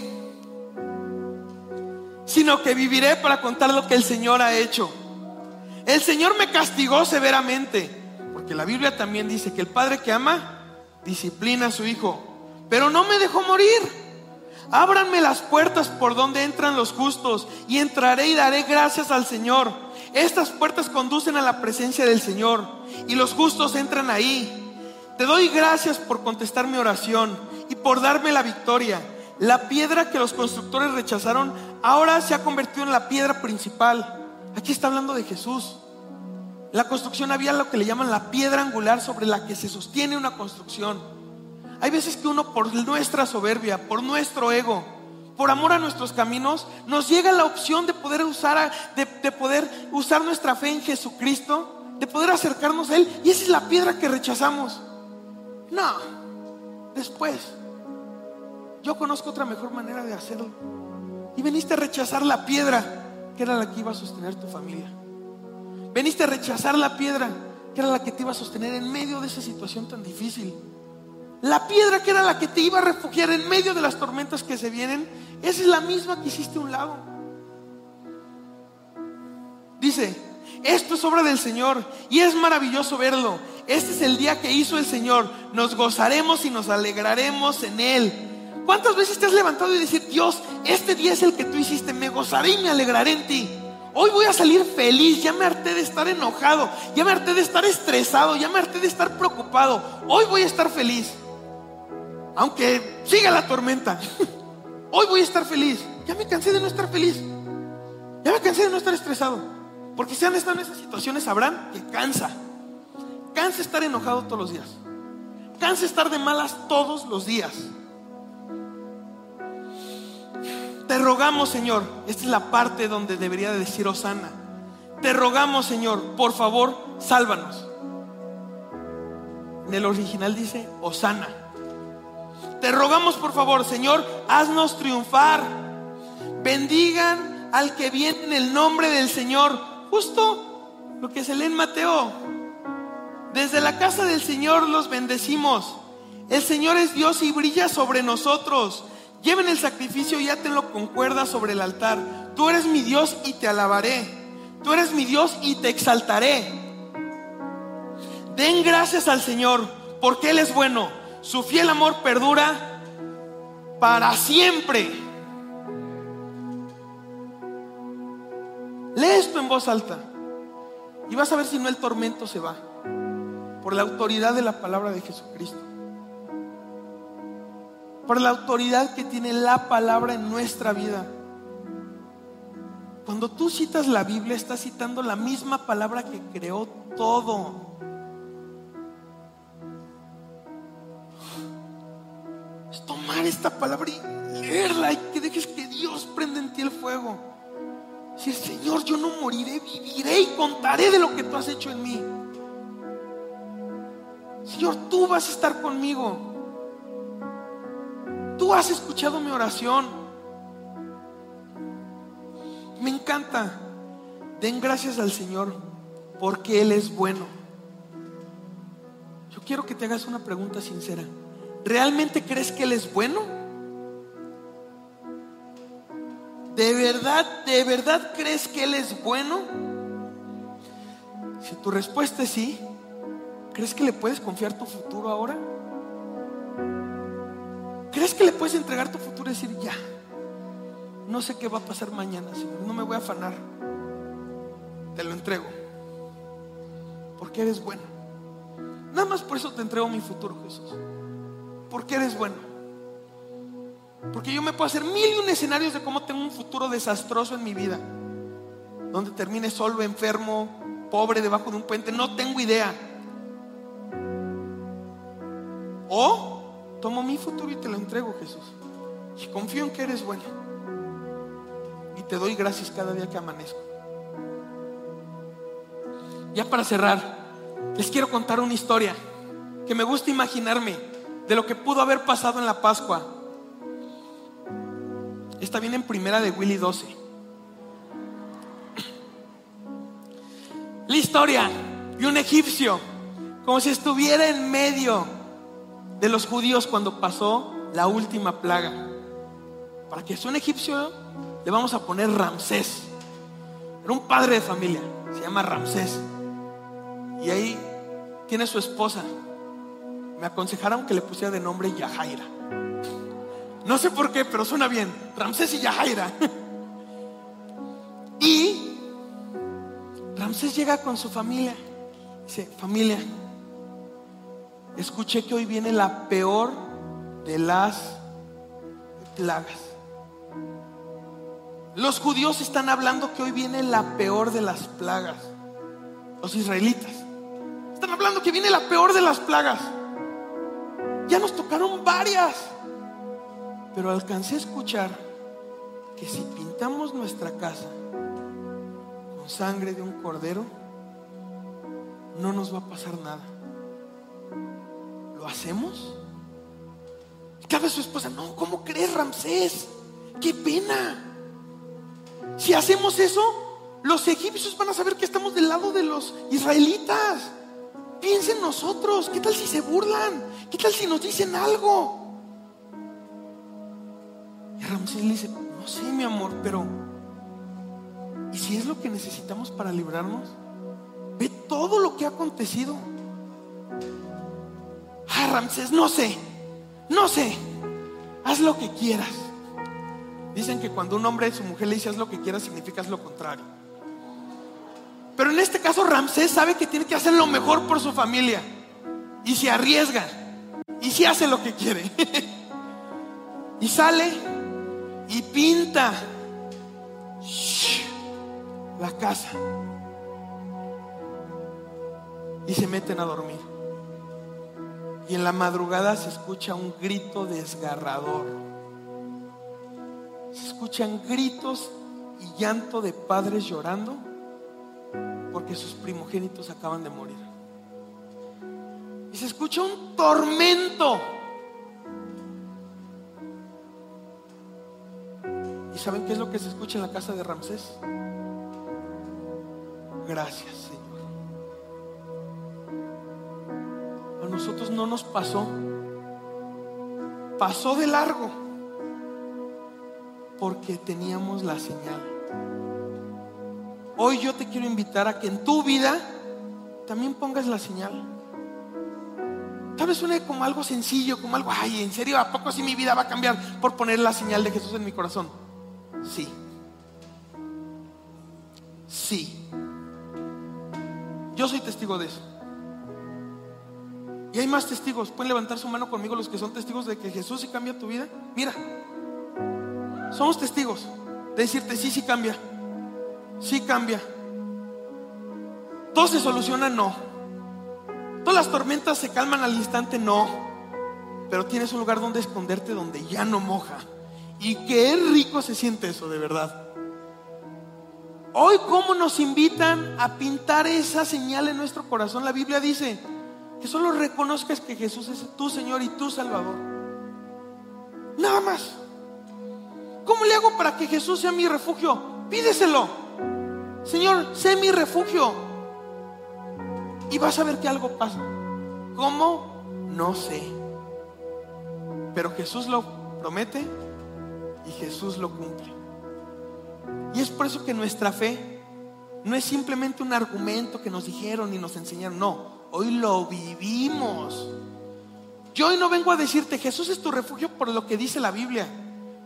[2.24, 4.88] sino que viviré para contar lo que el Señor ha hecho.
[5.86, 7.90] El Señor me castigó severamente,
[8.32, 10.59] porque la Biblia también dice que el Padre que ama
[11.04, 12.20] disciplina a su Hijo,
[12.68, 14.00] pero no me dejó morir.
[14.70, 19.72] Ábranme las puertas por donde entran los justos y entraré y daré gracias al Señor.
[20.12, 22.64] Estas puertas conducen a la presencia del Señor
[23.08, 24.56] y los justos entran ahí.
[25.18, 27.36] Te doy gracias por contestar mi oración
[27.68, 29.00] y por darme la victoria.
[29.38, 34.28] La piedra que los constructores rechazaron ahora se ha convertido en la piedra principal.
[34.56, 35.76] Aquí está hablando de Jesús.
[36.72, 40.16] La construcción había lo que le llaman la piedra angular sobre la que se sostiene
[40.16, 41.00] una construcción.
[41.80, 44.84] Hay veces que uno por nuestra soberbia, por nuestro ego,
[45.36, 50.22] por amor a nuestros caminos, nos llega la opción de poder usar, de, poder usar
[50.22, 53.08] nuestra fe en Jesucristo, de poder acercarnos a Él.
[53.24, 54.80] Y esa es la piedra que rechazamos.
[55.70, 55.94] No,
[56.94, 57.40] después,
[58.82, 60.50] yo conozco otra mejor manera de hacerlo.
[61.36, 64.99] Y veniste a rechazar la piedra que era la que iba a sostener tu familia.
[65.92, 67.28] Veniste a rechazar la piedra
[67.74, 70.54] que era la que te iba a sostener en medio de esa situación tan difícil.
[71.42, 74.42] La piedra que era la que te iba a refugiar en medio de las tormentas
[74.42, 75.08] que se vienen,
[75.42, 76.96] esa es la misma que hiciste un lago.
[79.80, 80.14] Dice,
[80.62, 83.38] esto es obra del Señor y es maravilloso verlo.
[83.66, 85.30] Este es el día que hizo el Señor.
[85.54, 88.12] Nos gozaremos y nos alegraremos en Él.
[88.66, 91.92] ¿Cuántas veces te has levantado y decir, Dios, este día es el que tú hiciste,
[91.92, 93.48] me gozaré y me alegraré en ti?
[93.94, 97.40] Hoy voy a salir feliz, ya me harté de estar enojado, ya me harté de
[97.40, 99.82] estar estresado, ya me harté de estar preocupado.
[100.06, 101.12] Hoy voy a estar feliz
[102.36, 104.00] aunque siga la tormenta,
[104.92, 105.84] hoy voy a estar feliz.
[106.06, 107.16] Ya me cansé de no estar feliz.
[108.24, 109.38] Ya me cansé de no estar estresado.
[109.96, 112.30] Porque si han estado en esas situaciones sabrán que cansa.
[113.34, 114.68] Cansa estar enojado todos los días.
[115.58, 117.52] Cansa estar de malas todos los días.
[120.90, 121.84] Te rogamos, Señor.
[122.08, 124.28] Esta es la parte donde debería de decir Osana.
[125.00, 127.64] Te rogamos, Señor, por favor, sálvanos.
[129.68, 131.28] En el original dice Osana.
[132.60, 135.44] Te rogamos por favor, Señor, haznos triunfar.
[136.42, 139.60] Bendigan al que viene en el nombre del Señor.
[139.90, 142.10] Justo lo que se lee en Mateo.
[143.32, 145.72] Desde la casa del Señor los bendecimos.
[146.30, 148.86] El Señor es Dios y brilla sobre nosotros.
[149.22, 151.98] Lleven el sacrificio y átenlo con cuerda sobre el altar.
[152.34, 154.04] Tú eres mi Dios y te alabaré.
[154.62, 156.44] Tú eres mi Dios y te exaltaré.
[158.36, 159.68] Den gracias al Señor
[160.00, 160.88] porque Él es bueno
[161.20, 162.80] su fiel amor perdura
[163.78, 164.90] para siempre.
[168.96, 169.98] Lee esto en voz alta
[171.10, 172.56] y vas a ver si no el tormento se va
[173.62, 175.69] por la autoridad de la palabra de Jesucristo.
[178.10, 181.06] Por la autoridad que tiene la palabra en nuestra vida.
[183.06, 187.76] Cuando tú citas la Biblia, estás citando la misma palabra que creó todo.
[192.72, 196.72] Es tomar esta palabra y leerla y que dejes que Dios prenda en ti el
[196.72, 197.16] fuego.
[198.16, 201.70] Si el Señor, yo no moriré, viviré y contaré de lo que tú has hecho
[201.70, 202.02] en mí.
[204.44, 206.29] Señor, tú vas a estar conmigo.
[208.40, 210.00] Tú has escuchado mi oración
[212.80, 213.60] me encanta.
[214.40, 215.54] Den gracias al Señor
[216.18, 217.26] porque Él es bueno.
[219.30, 221.02] Yo quiero que te hagas una pregunta sincera.
[221.64, 223.20] ¿Realmente crees que Él es bueno?
[226.56, 229.40] ¿De verdad, de verdad crees que Él es bueno?
[231.42, 232.58] Si tu respuesta es sí,
[233.52, 235.36] ¿crees que le puedes confiar tu futuro ahora?
[237.92, 239.74] ¿Crees que le puedes entregar tu futuro y decir, ya,
[241.10, 242.60] no sé qué va a pasar mañana, Señor.
[242.64, 243.34] No me voy a afanar.
[244.94, 245.44] Te lo entrego.
[247.18, 247.82] Porque eres bueno.
[248.92, 250.72] Nada más por eso te entrego mi futuro, Jesús.
[251.68, 252.36] Porque eres bueno.
[254.12, 257.34] Porque yo me puedo hacer mil y un escenarios de cómo tengo un futuro desastroso
[257.34, 257.78] en mi vida.
[258.92, 261.90] Donde termine solo, enfermo, pobre, debajo de un puente.
[261.90, 262.72] No tengo idea.
[265.88, 266.39] O
[266.80, 268.42] tomo mi futuro y te lo entrego, Jesús.
[269.22, 270.22] Y confío en que eres bueno
[271.96, 273.58] y te doy gracias cada día que amanezco.
[276.34, 277.18] Ya para cerrar,
[277.76, 278.94] les quiero contar una historia
[279.66, 280.76] que me gusta imaginarme
[281.28, 283.06] de lo que pudo haber pasado en la Pascua.
[285.40, 286.86] Está bien en primera de Willy 12.
[290.88, 291.50] La historia
[291.98, 292.80] de un egipcio,
[293.44, 295.19] como si estuviera en medio
[296.00, 298.88] de los judíos cuando pasó la última plaga.
[299.88, 300.90] Para que sea un egipcio
[301.44, 302.82] le vamos a poner Ramsés.
[303.84, 304.80] Era un padre de familia,
[305.14, 305.98] se llama Ramsés.
[307.22, 307.58] Y ahí
[308.28, 309.02] tiene su esposa.
[310.18, 312.24] Me aconsejaron que le pusiera de nombre Yahaira.
[313.66, 314.92] No sé por qué, pero suena bien.
[315.16, 316.10] Ramsés y Yahaira.
[318.22, 318.76] Y
[320.14, 321.54] Ramsés llega con su familia.
[322.26, 322.98] Dice, familia,
[324.80, 326.50] escuché que hoy viene la peor
[327.24, 327.96] de las
[329.16, 329.58] plagas.
[331.76, 335.16] Los judíos están hablando que hoy viene la peor de las plagas.
[336.22, 336.92] Los israelitas.
[337.74, 339.60] Están hablando que viene la peor de las plagas.
[341.08, 342.34] Ya nos tocaron varias.
[343.74, 344.90] Pero alcancé a escuchar
[345.96, 347.68] que si pintamos nuestra casa
[349.16, 350.44] con sangre de un cordero,
[352.20, 353.22] no nos va a pasar nada.
[355.20, 355.94] ¿Lo hacemos?
[357.46, 359.68] Cada vez su esposa, no, ¿cómo crees, Ramsés?
[360.18, 361.04] ¡Qué pena!
[362.38, 363.20] Si hacemos eso,
[363.82, 367.32] los egipcios van a saber que estamos del lado de los israelitas.
[368.00, 370.24] Piensen nosotros, ¿qué tal si se burlan?
[370.50, 372.14] ¿Qué tal si nos dicen algo?
[374.58, 376.64] Y Ramsés le dice, no sé mi amor, pero
[378.32, 380.30] ¿y si es lo que necesitamos para librarnos?
[381.18, 382.74] Ve todo lo que ha acontecido.
[385.16, 386.16] Ah, Ramsés, no sé,
[386.88, 387.36] no sé,
[388.24, 389.08] haz lo que quieras.
[390.34, 392.82] Dicen que cuando un hombre a su mujer le dice haz lo que quieras, significa
[392.84, 393.44] lo contrario.
[395.20, 398.40] Pero en este caso Ramsés sabe que tiene que hacer lo mejor por su familia.
[399.22, 400.06] Y se arriesga.
[400.80, 401.82] Y se hace lo que quiere.
[403.60, 404.10] y sale
[405.08, 405.92] y pinta
[408.80, 409.28] la casa.
[412.46, 413.49] Y se meten a dormir.
[415.10, 418.50] Y en la madrugada se escucha un grito desgarrador
[420.32, 421.70] se escuchan gritos
[422.20, 423.96] y llanto de padres llorando
[425.32, 427.16] porque sus primogénitos acaban de morir.
[429.12, 431.00] Y se escucha un tormento.
[435.74, 437.72] ¿Y saben qué es lo que se escucha en la casa de Ramsés?
[440.06, 440.79] Gracias, Señor.
[444.40, 445.46] Nosotros no nos pasó.
[447.38, 448.30] Pasó de largo
[450.38, 452.00] porque teníamos la señal.
[453.98, 455.94] Hoy yo te quiero invitar a que en tu vida
[456.86, 457.92] también pongas la señal.
[459.76, 462.18] Tal vez suene como algo sencillo, como algo, ay, ¿en serio?
[462.18, 464.84] ¿A poco si mi vida va a cambiar por poner la señal de Jesús en
[464.86, 465.28] mi corazón?
[466.02, 466.26] Sí.
[468.88, 469.46] Sí.
[471.36, 472.39] Yo soy testigo de eso.
[474.32, 475.10] Y hay más testigos.
[475.10, 477.88] Pueden levantar su mano conmigo los que son testigos de que Jesús sí cambia tu
[477.88, 478.06] vida.
[478.36, 478.52] Mira,
[480.12, 480.86] somos testigos
[481.36, 482.36] de decirte sí, sí cambia.
[483.40, 484.00] Sí cambia.
[485.94, 486.94] Todo se soluciona, no.
[488.24, 490.28] Todas las tormentas se calman al instante, no.
[491.30, 493.78] Pero tienes un lugar donde esconderte donde ya no moja.
[494.38, 496.68] Y qué rico se siente eso, de verdad.
[498.32, 502.24] Hoy, ¿cómo nos invitan a pintar esa señal en nuestro corazón?
[502.24, 502.98] La Biblia dice
[503.60, 506.56] que solo reconozcas que Jesús es tu Señor y tu Salvador.
[508.18, 508.72] Nada más.
[510.04, 512.00] ¿Cómo le hago para que Jesús sea mi refugio?
[512.30, 512.88] Pídeselo.
[513.84, 515.32] Señor, sé mi refugio.
[517.10, 518.18] Y vas a ver que algo pasa.
[518.96, 519.62] ¿Cómo?
[519.88, 520.42] No sé.
[522.14, 522.84] Pero Jesús lo
[523.20, 523.64] promete
[524.66, 525.72] y Jesús lo cumple.
[527.14, 528.60] Y es por eso que nuestra fe
[529.24, 532.18] no es simplemente un argumento que nos dijeron y nos enseñaron.
[532.18, 534.48] No, hoy lo vivimos.
[535.54, 538.30] Yo hoy no vengo a decirte, Jesús es tu refugio por lo que dice la
[538.30, 538.66] Biblia.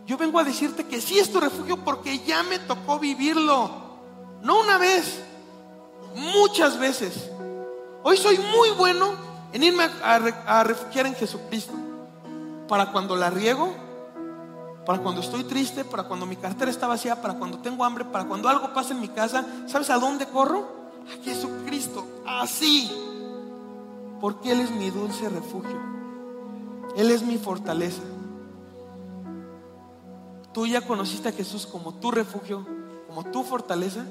[0.05, 3.69] Yo vengo a decirte que sí es tu refugio porque ya me tocó vivirlo.
[4.41, 5.19] No una vez,
[6.15, 7.29] muchas veces.
[8.03, 9.13] Hoy soy muy bueno
[9.51, 11.73] en irme a, refugiar en Jesucristo.
[12.67, 13.73] Para cuando la riego,
[14.85, 18.25] para cuando estoy triste, para cuando mi cartera está vacía, para cuando tengo hambre, para
[18.25, 20.67] cuando algo pasa en mi casa, ¿sabes a dónde corro?
[21.07, 22.91] A Jesucristo, así.
[24.21, 25.79] Porque Él es mi dulce refugio.
[26.95, 28.01] Él es mi fortaleza.
[30.53, 32.65] Tú ya conociste a Jesús como tu refugio,
[33.07, 34.05] como tu fortaleza.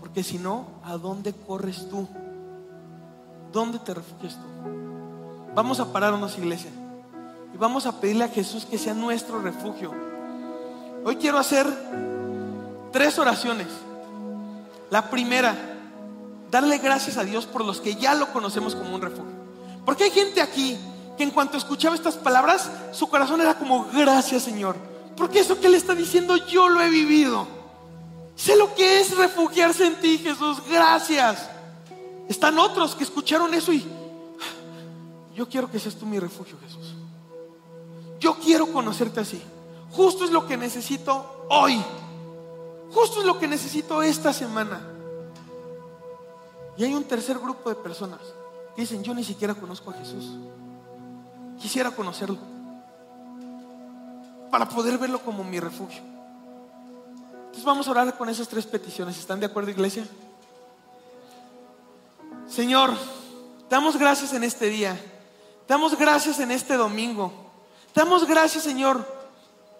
[0.00, 2.08] Porque si no, ¿a dónde corres tú?
[3.52, 4.54] ¿Dónde te refugias tú?
[5.54, 6.70] Vamos a pararnos, iglesia.
[7.54, 9.92] Y vamos a pedirle a Jesús que sea nuestro refugio.
[11.04, 11.66] Hoy quiero hacer
[12.90, 13.68] tres oraciones.
[14.90, 15.54] La primera,
[16.54, 19.32] darle gracias a Dios por los que ya lo conocemos como un refugio.
[19.84, 20.78] Porque hay gente aquí
[21.16, 24.76] que en cuanto escuchaba estas palabras, su corazón era como, gracias Señor
[25.16, 27.46] porque eso que le está diciendo yo lo he vivido.
[28.36, 30.58] Sé lo que es refugiarse en ti, Jesús.
[30.68, 31.48] Gracias.
[32.28, 33.86] Están otros que escucharon eso y
[35.34, 36.94] yo quiero que seas tú mi refugio, Jesús.
[38.18, 39.40] Yo quiero conocerte así.
[39.90, 41.80] Justo es lo que necesito hoy.
[42.92, 44.80] Justo es lo que necesito esta semana.
[46.76, 48.20] Y hay un tercer grupo de personas
[48.74, 50.36] que dicen, yo ni siquiera conozco a Jesús.
[51.60, 52.38] Quisiera conocerlo
[54.50, 56.02] para poder verlo como mi refugio.
[57.46, 59.18] Entonces vamos a orar con esas tres peticiones.
[59.18, 60.06] ¿Están de acuerdo, iglesia?
[62.48, 62.90] Señor,
[63.70, 65.00] damos gracias en este día.
[65.68, 67.32] Damos gracias en este domingo.
[67.94, 69.06] Damos gracias, Señor,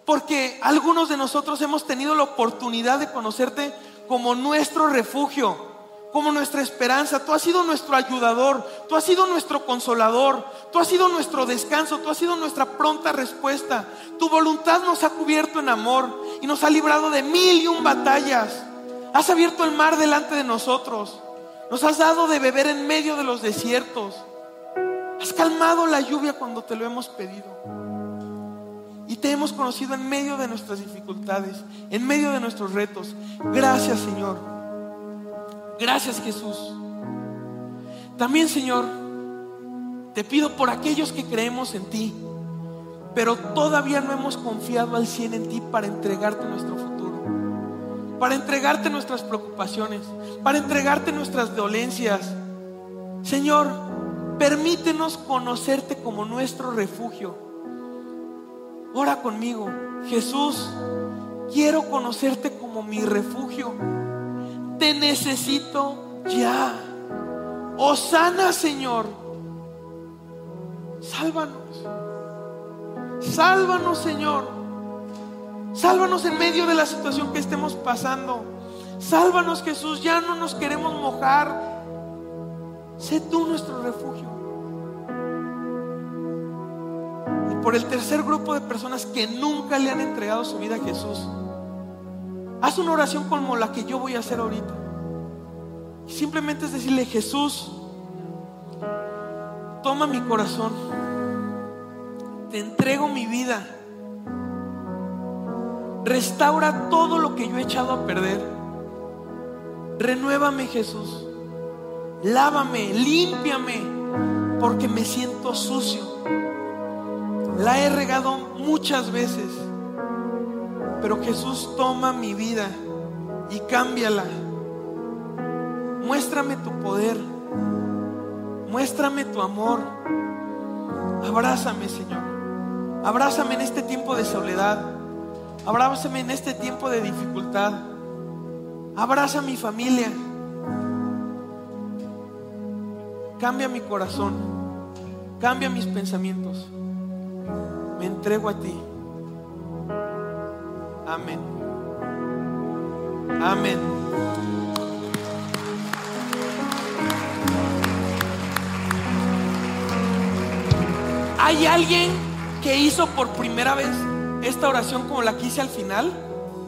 [0.05, 3.74] porque algunos de nosotros hemos tenido la oportunidad de conocerte
[4.07, 5.73] como nuestro refugio
[6.14, 7.24] como nuestra esperanza.
[7.24, 11.98] Tú has sido nuestro ayudador, tú has sido nuestro consolador, tú has sido nuestro descanso,
[11.98, 13.84] tú has sido nuestra pronta respuesta.
[14.16, 16.08] Tu voluntad nos ha cubierto en amor
[16.40, 18.62] y nos ha librado de mil y un batallas.
[19.12, 21.18] Has abierto el mar delante de nosotros.
[21.68, 24.14] Nos has dado de beber en medio de los desiertos.
[25.20, 27.58] Has calmado la lluvia cuando te lo hemos pedido.
[29.08, 31.56] Y te hemos conocido en medio de nuestras dificultades,
[31.90, 33.16] en medio de nuestros retos.
[33.52, 34.63] Gracias Señor.
[35.78, 36.56] Gracias Jesús.
[38.16, 38.84] También Señor,
[40.14, 42.14] te pido por aquellos que creemos en ti,
[43.14, 48.90] pero todavía no hemos confiado al 100 en ti para entregarte nuestro futuro, para entregarte
[48.90, 50.02] nuestras preocupaciones,
[50.44, 52.32] para entregarte nuestras dolencias.
[53.22, 53.68] Señor,
[54.38, 57.36] permítenos conocerte como nuestro refugio.
[58.94, 59.68] Ora conmigo,
[60.06, 60.70] Jesús,
[61.52, 64.03] quiero conocerte como mi refugio
[64.78, 65.96] te necesito
[66.26, 66.72] ya.
[67.76, 69.06] Osana, Señor.
[71.00, 71.86] Sálvanos.
[73.20, 74.48] Sálvanos, Señor.
[75.74, 78.44] Sálvanos en medio de la situación que estemos pasando.
[78.98, 80.02] Sálvanos, Jesús.
[80.02, 81.82] Ya no nos queremos mojar.
[82.98, 84.28] Sé tú nuestro refugio.
[87.50, 90.78] Y por el tercer grupo de personas que nunca le han entregado su vida a
[90.78, 91.18] Jesús.
[92.61, 94.74] Haz una oración como la que yo voy a hacer ahorita.
[96.07, 97.70] Simplemente es decirle, Jesús,
[99.82, 100.72] toma mi corazón,
[102.50, 103.66] te entrego mi vida,
[106.05, 108.40] restaura todo lo que yo he echado a perder,
[109.98, 111.26] renuévame Jesús,
[112.22, 113.82] lávame, límpiame,
[114.61, 116.02] porque me siento sucio.
[117.59, 119.50] La he regado muchas veces,
[121.05, 122.66] pero Jesús toma mi vida
[123.50, 124.24] y cámbiala.
[126.02, 127.18] Muéstrame tu poder,
[128.70, 129.80] muéstrame tu amor.
[131.22, 132.22] Abrázame, Señor.
[133.05, 134.78] Abrázame en este tiempo de soledad.
[135.66, 137.74] Abrázame en este tiempo de dificultad.
[138.96, 140.11] Abraza a mi familia.
[143.38, 144.32] Cambia mi corazón.
[145.38, 146.66] Cambia mis pensamientos.
[147.98, 148.74] Me entrego a ti.
[151.07, 151.38] Amén.
[153.42, 153.78] Amén.
[161.38, 162.11] ¿Hay alguien
[162.62, 163.90] que hizo por primera vez
[164.42, 166.11] esta oración como la que hice al final?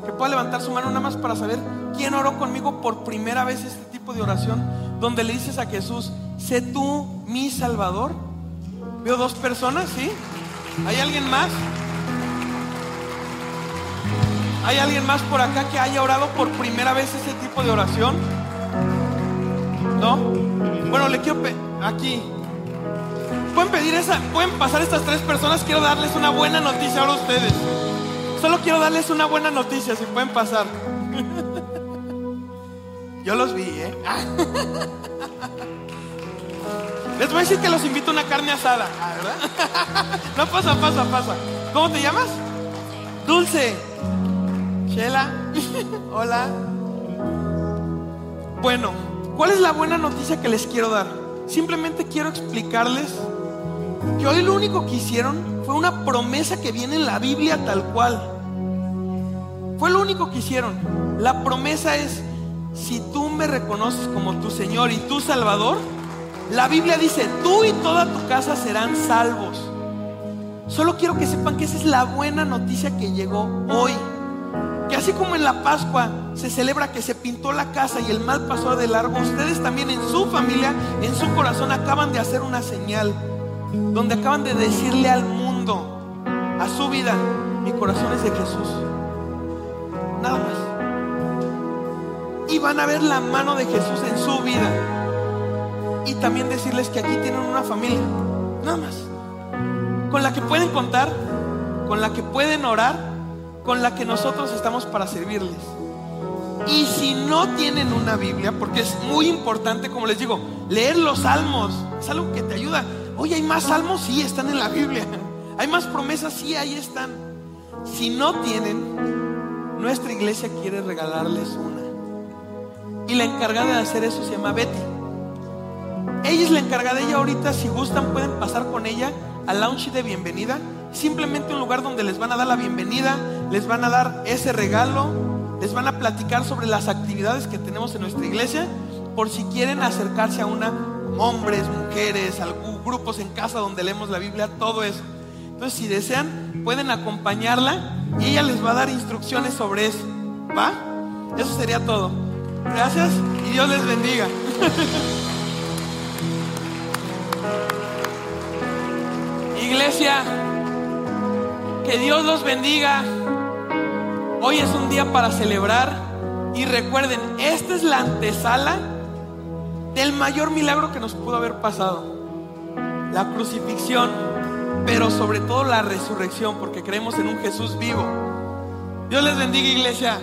[0.05, 1.59] Que pueda levantar su mano nada más para saber
[1.97, 4.63] quién oró conmigo por primera vez este tipo de oración,
[5.01, 8.13] donde le dices a Jesús, sé tú mi Salvador.
[9.03, 10.11] Veo dos personas, ¿sí?
[10.87, 11.49] ¿Hay alguien más?
[14.67, 18.17] ¿Hay alguien más por acá que haya orado por primera vez ese tipo de oración?
[20.01, 20.17] ¿No?
[20.17, 21.41] Bueno, le quiero
[21.85, 22.21] aquí.
[23.55, 25.63] Pueden pedir esa, pueden pasar estas tres personas.
[25.63, 27.53] Quiero darles una buena noticia ahora a ustedes.
[28.41, 30.67] Solo quiero darles una buena noticia, si pueden pasar.
[33.25, 33.95] Yo los vi, ¿eh?
[37.21, 39.37] Les voy a decir que los invito a una carne asada, ah, ¿verdad?
[40.37, 41.37] No pasa, pasa, pasa.
[41.73, 42.27] ¿Cómo te llamas?
[43.29, 43.77] Dulce.
[44.97, 45.31] Chela.
[46.11, 46.47] Hola.
[48.63, 48.93] Bueno,
[49.37, 51.07] ¿cuál es la buena noticia que les quiero dar?
[51.47, 53.15] Simplemente quiero explicarles
[54.19, 55.37] que hoy lo único que hicieron
[55.67, 58.19] fue una promesa que viene en la Biblia tal cual.
[59.79, 60.73] Fue lo único que hicieron.
[61.19, 62.23] La promesa es,
[62.73, 65.77] si tú me reconoces como tu Señor y tu Salvador,
[66.51, 69.63] la Biblia dice, tú y toda tu casa serán salvos.
[70.69, 73.93] Solo quiero que sepan que esa es la buena noticia que llegó hoy.
[74.89, 78.21] Que así como en la Pascua se celebra que se pintó la casa y el
[78.21, 80.73] mal pasó de largo, ustedes también en su familia,
[81.03, 83.13] en su corazón, acaban de hacer una señal.
[83.73, 86.25] Donde acaban de decirle al mundo,
[86.61, 87.15] a su vida,
[87.65, 88.69] mi corazón es de Jesús.
[90.23, 90.57] Nada más.
[92.49, 94.71] Y van a ver la mano de Jesús en su vida
[96.07, 98.01] y también decirles que aquí tienen una familia,
[98.65, 98.95] nada más,
[100.11, 101.13] con la que pueden contar,
[101.89, 102.97] con la que pueden orar,
[103.67, 105.59] con la que nosotros estamos para servirles.
[106.69, 110.39] Y si no tienen una Biblia, porque es muy importante, como les digo,
[110.71, 112.85] leer los salmos, es algo que te ayuda.
[113.17, 114.01] Oye, ¿hay más salmos?
[114.01, 115.05] Sí, están en la Biblia.
[115.59, 116.33] ¿Hay más promesas?
[116.33, 117.11] Sí, ahí están.
[117.85, 121.83] Si no tienen, nuestra iglesia quiere regalarles una.
[123.09, 124.79] Y la encargada de hacer eso se llama Betty.
[126.25, 129.13] Ella es la encargada, ella ahorita si gustan pueden pasar con ella
[129.47, 130.59] al lounge de bienvenida.
[130.93, 133.17] Simplemente un lugar donde les van a dar la bienvenida,
[133.51, 137.95] les van a dar ese regalo, les van a platicar sobre las actividades que tenemos
[137.95, 138.67] en nuestra iglesia,
[139.15, 140.73] por si quieren acercarse a una,
[141.19, 142.41] hombres, mujeres,
[142.87, 145.03] grupos en casa donde leemos la Biblia, todo eso.
[145.53, 150.07] Entonces si desean, pueden acompañarla y ella les va a dar instrucciones sobre eso.
[150.57, 150.73] ¿Va?
[151.37, 152.11] Eso sería todo.
[152.65, 153.11] Gracias
[153.47, 154.29] y Dios les bendiga.
[159.61, 160.23] Iglesia,
[161.85, 163.03] que Dios los bendiga.
[164.43, 168.77] Hoy es un día para celebrar y recuerden, esta es la antesala
[169.95, 172.05] del mayor milagro que nos pudo haber pasado.
[173.13, 174.11] La crucifixión,
[174.85, 178.05] pero sobre todo la resurrección, porque creemos en un Jesús vivo.
[179.09, 180.19] Dios les bendiga, iglesia.